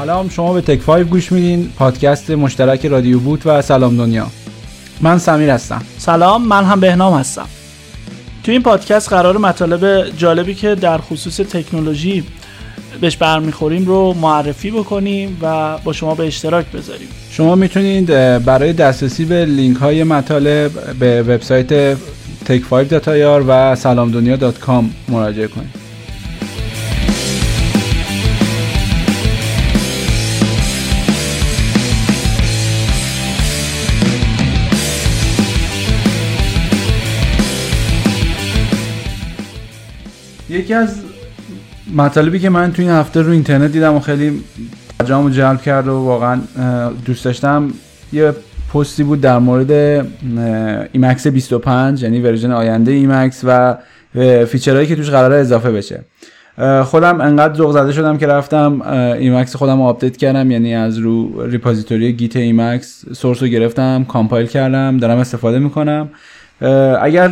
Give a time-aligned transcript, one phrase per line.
[0.00, 4.26] سلام شما به تک 5 گوش میدین پادکست مشترک رادیو بوت و سلام دنیا.
[5.00, 5.82] من سمیر هستم.
[5.98, 7.46] سلام من هم بهنام هستم.
[8.44, 12.24] تو این پادکست قرار مطالب جالبی که در خصوص تکنولوژی
[13.00, 17.08] بهش برمیخوریم رو معرفی بکنیم و با شما به اشتراک بذاریم.
[17.30, 18.06] شما می‌تونید
[18.44, 21.94] برای دسترسی به لینک های مطالب به وبسایت
[22.48, 22.92] take5
[23.48, 25.79] و سلامدنیا.com مراجعه کنید.
[40.60, 41.00] یکی از
[41.96, 44.40] مطالبی که من توی این هفته رو اینترنت دیدم و خیلی
[45.04, 46.40] توجهمو جلب کرد و واقعا
[47.04, 47.72] دوست داشتم
[48.12, 48.32] یه
[48.74, 49.70] پستی بود در مورد
[50.92, 53.76] Emacs 25 یعنی version آینده Emacs و
[54.46, 56.04] feature هایی که توش قراره اضافه بشه.
[56.84, 58.82] خودم انقدر ذوق زده شدم که رفتم
[59.18, 64.46] Emacs خودم رو update کردم یعنی از رو repository Git Emacs source رو گرفتم compile
[64.46, 66.08] کردم دارم استفاده می‌کنم.
[67.00, 67.28] اگر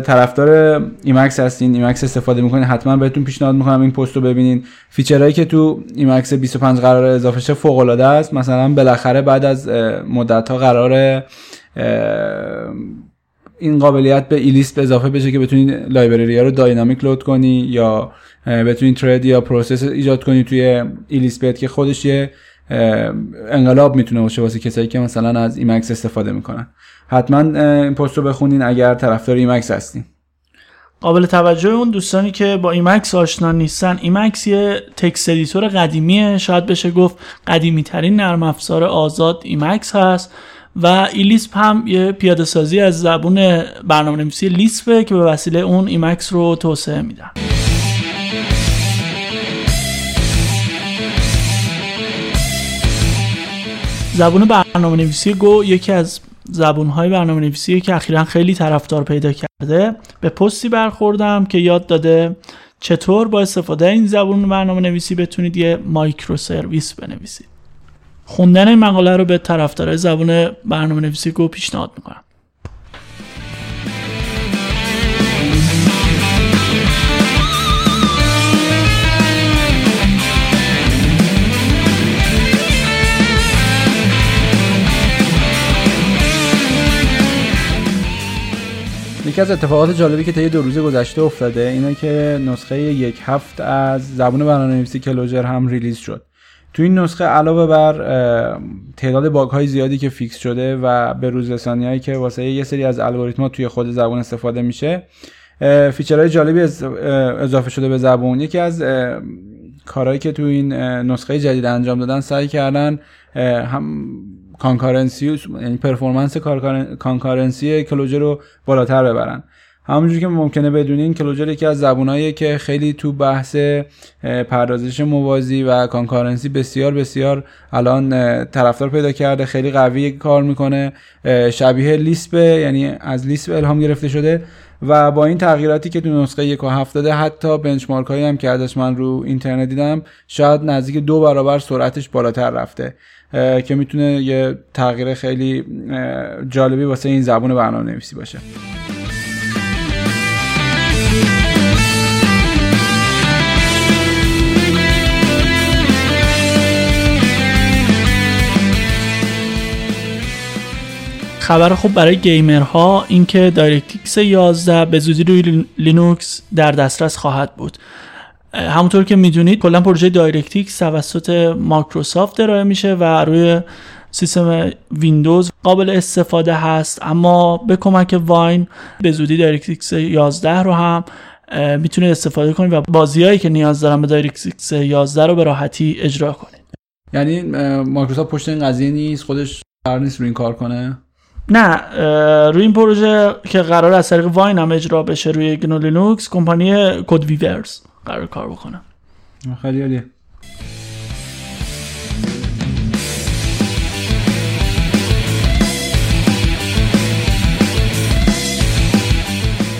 [0.00, 4.64] طرفدار Emacs هستین Emacs استفاده می‌کنین حتما بهتون پیشنهاد می‌کنم این پست رو ببینین.
[4.88, 8.34] feature هایی که تو Emacs 25 قرار اضافه شه فوق العاده است.
[8.34, 9.68] مثلا بالاخره بعد از
[10.08, 11.22] مدت ها قرار
[13.58, 18.12] این قابلیت به Elisp اضافه بشه که بتونید library ها رو dynamic load کنی یا
[18.46, 22.30] بتونید thread یا process ایجاد کنی توی Elisp که خودش یه
[23.50, 26.66] انقلاب می‌تونه باشه واسه کسایی که مثلا از Emacs استفاده می‌کنن.
[27.08, 30.04] حتما این پست رو بخونین اگر طرفدار Emacs هستین.
[31.00, 36.38] قابل توجه اون دوستانی که با Emacs آشنا نیستن Emacs یه text editor قدیمیه.
[36.38, 40.32] شاید بشه گفت قدیمی ترین نرم افزار آزاد Emacs هست
[40.76, 45.58] و Elisp هم یه پیاده سازی از زبون برنامه نویسی Lisp ه که به وسیله
[45.58, 47.30] اون Emacs رو توسعه میدن.
[54.20, 59.96] زبون برنامه نویسی گو یکی از زبونهای برنامه نویسی که اخیرا خیلی طرفدار پیدا کرده.
[60.20, 62.36] به پستی برخوردم که یاد داده
[62.80, 67.46] چطور با استفاده این زبون برنامه نویسی بتونید یه مایکرو سرویس بنویسید.
[68.24, 72.24] خوندن این مقاله رو به طرفدارای زبون برنامه نویسی گو پیشنهاد می‌کنم.
[89.30, 93.60] یکی از اتفاقات جالبی که طی دو روز گذشته افتاده اینه که نسخه یک هفت
[93.60, 96.22] از زبون برنامه‌نویسی Clojure هم release شد.
[96.74, 97.92] تو این نسخه علاوه بر
[98.96, 102.84] تعداد bug های زیادی که fix شده و به روز هایی که واسه یه سری
[102.84, 105.02] از الگوریتما توی خود زبون استفاده میشه
[105.92, 108.40] feature های جالبی اضافه شده به زبون.
[108.40, 108.84] یکی از
[109.86, 112.98] کارهایی که تو این نسخه جدید انجام دادن سعی کردن
[113.36, 114.08] هم
[114.60, 116.36] concurrency یعنی performance
[116.98, 119.42] concurrency Clojure رو بالاتر ببرن.
[119.90, 123.56] همونجور که ممکنه بدونین Clojure یکی از زبونایی که خیلی تو بحث
[124.22, 128.10] پردازش موازی و concurrency بسیار بسیار الان
[128.44, 130.92] طرفدار پیدا کرده خیلی قوی کار می‌کنه.
[131.52, 134.42] شبیه Lisp یعنی از Lisp الهام گرفته شده
[134.82, 138.36] و با این تغییراتی که تو نسخه یک و هفت داده حتی benchmark هایی هم
[138.36, 142.94] که ازش من رو اینترنت دیدم شاید نزدیک دو برابر سرعتش بالاتر رفته.
[143.64, 145.64] که می‌تونه یه تغییر خیلی
[146.48, 148.38] جالبی واسه این زبون برنامه نویسی باشه.
[161.50, 167.56] خبر خوب برای gamer ها اینکه DirectX 11 به زودی روی لینوکس در دسترس خواهد
[167.56, 167.78] بود.
[168.54, 173.60] همونطور که می‌دونید کلا پروژه DirectX توسط مایکروسافت ارائه میشه و روی
[174.10, 176.98] سیستم ویندوز قابل استفاده هست.
[177.02, 178.66] اما به کمک Wine
[179.00, 181.04] به زودی DirectX 11 رو هم
[181.78, 186.32] می‌تونید استفاده کنید و بازیهایی که نیاز دارن به DirectX 11 رو به راحتی اجرا
[186.32, 186.64] کنید.
[187.12, 187.42] یعنی
[187.82, 190.98] مایکروسافت پشت این قضیه نیست؟ خودش قرار نیست روی این کار کنه؟
[191.50, 191.76] نه
[192.50, 197.02] روی این پروژه که قرار از طریق Wine هم اجرا بشه روی گنو لینوکس کمپانی
[197.06, 198.80] CodeWeavers قراره کار بکنه
[199.62, 200.04] خیلی عالیه.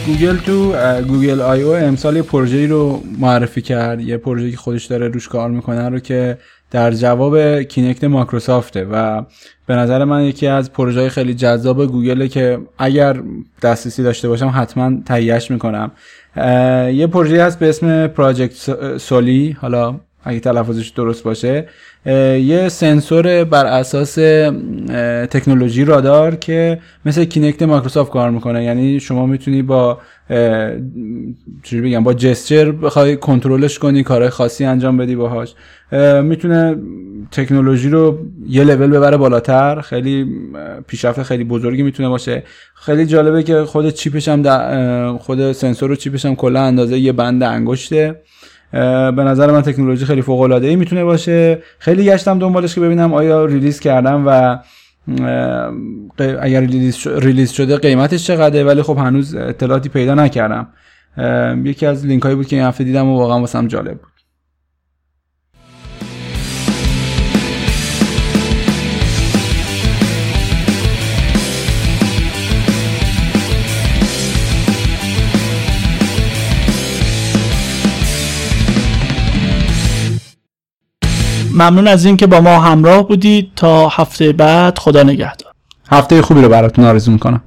[0.06, 5.08] گوگل تو Google I/O امسال یه پروژه‌ای رو معرفی کرد یه پروژه‌ای که خودش داره
[5.08, 6.38] روش کار می‌کنه رو که
[6.70, 9.22] در جواب Kinect مایکروسافته و
[9.66, 13.22] به نظر من یکی از پروژه خیلی جذاب گوگل که اگر
[13.62, 15.90] دسترسی داشته باشم حتما تهیهش می‌کنم.
[16.94, 19.56] یه پروژه هست به اسم پراجکت سولی.
[19.60, 21.68] حالا اگه تلفظش درست باشه
[22.06, 24.14] یه سنسور بر اساس
[25.30, 28.64] تکنولوژی رادار که مثل کینکت مایکروسافت کار می‌کنه.
[28.64, 29.98] یعنی شما می‌تونی با
[31.62, 35.54] چجوری بگم با جستر بخوای کنترلش کنی کارهای خاصی انجام بدی باهاش.
[36.22, 36.76] می‌تونه
[37.32, 38.18] تکنولوژی رو
[38.48, 39.80] یه لول ببره بالاتر.
[39.80, 40.26] خیلی
[40.86, 42.42] پیشرفت خیلی بزرگی می‌تونه باشه.
[42.74, 46.98] خیلی جالبه که خود chip ش هم خود سنسور و chip ش هم کلا اندازه
[46.98, 48.20] یه بند انگشته.
[48.72, 51.62] به نظر من تکنولوژی خیلی فوق العاده ای می‌تونه باشه.
[51.78, 54.58] خیلی گشتم دنبالش که ببینم آیا release کردن و
[56.18, 56.60] اگر
[57.20, 60.68] release شده قیمتش چقدره؟ ولی خب هنوز اطلاعاتی پیدا نکردم.
[61.64, 64.19] یکی از لینک هایی بود که این هفته دیدم و واقعا واسم جالب بود.
[81.60, 83.52] ممنون از اینکه با ما همراه بودید.
[83.56, 85.52] تا هفته بعد خدا نگهدار.
[85.90, 87.40] هفته خوبی رو براتون آرزو می‌کنم.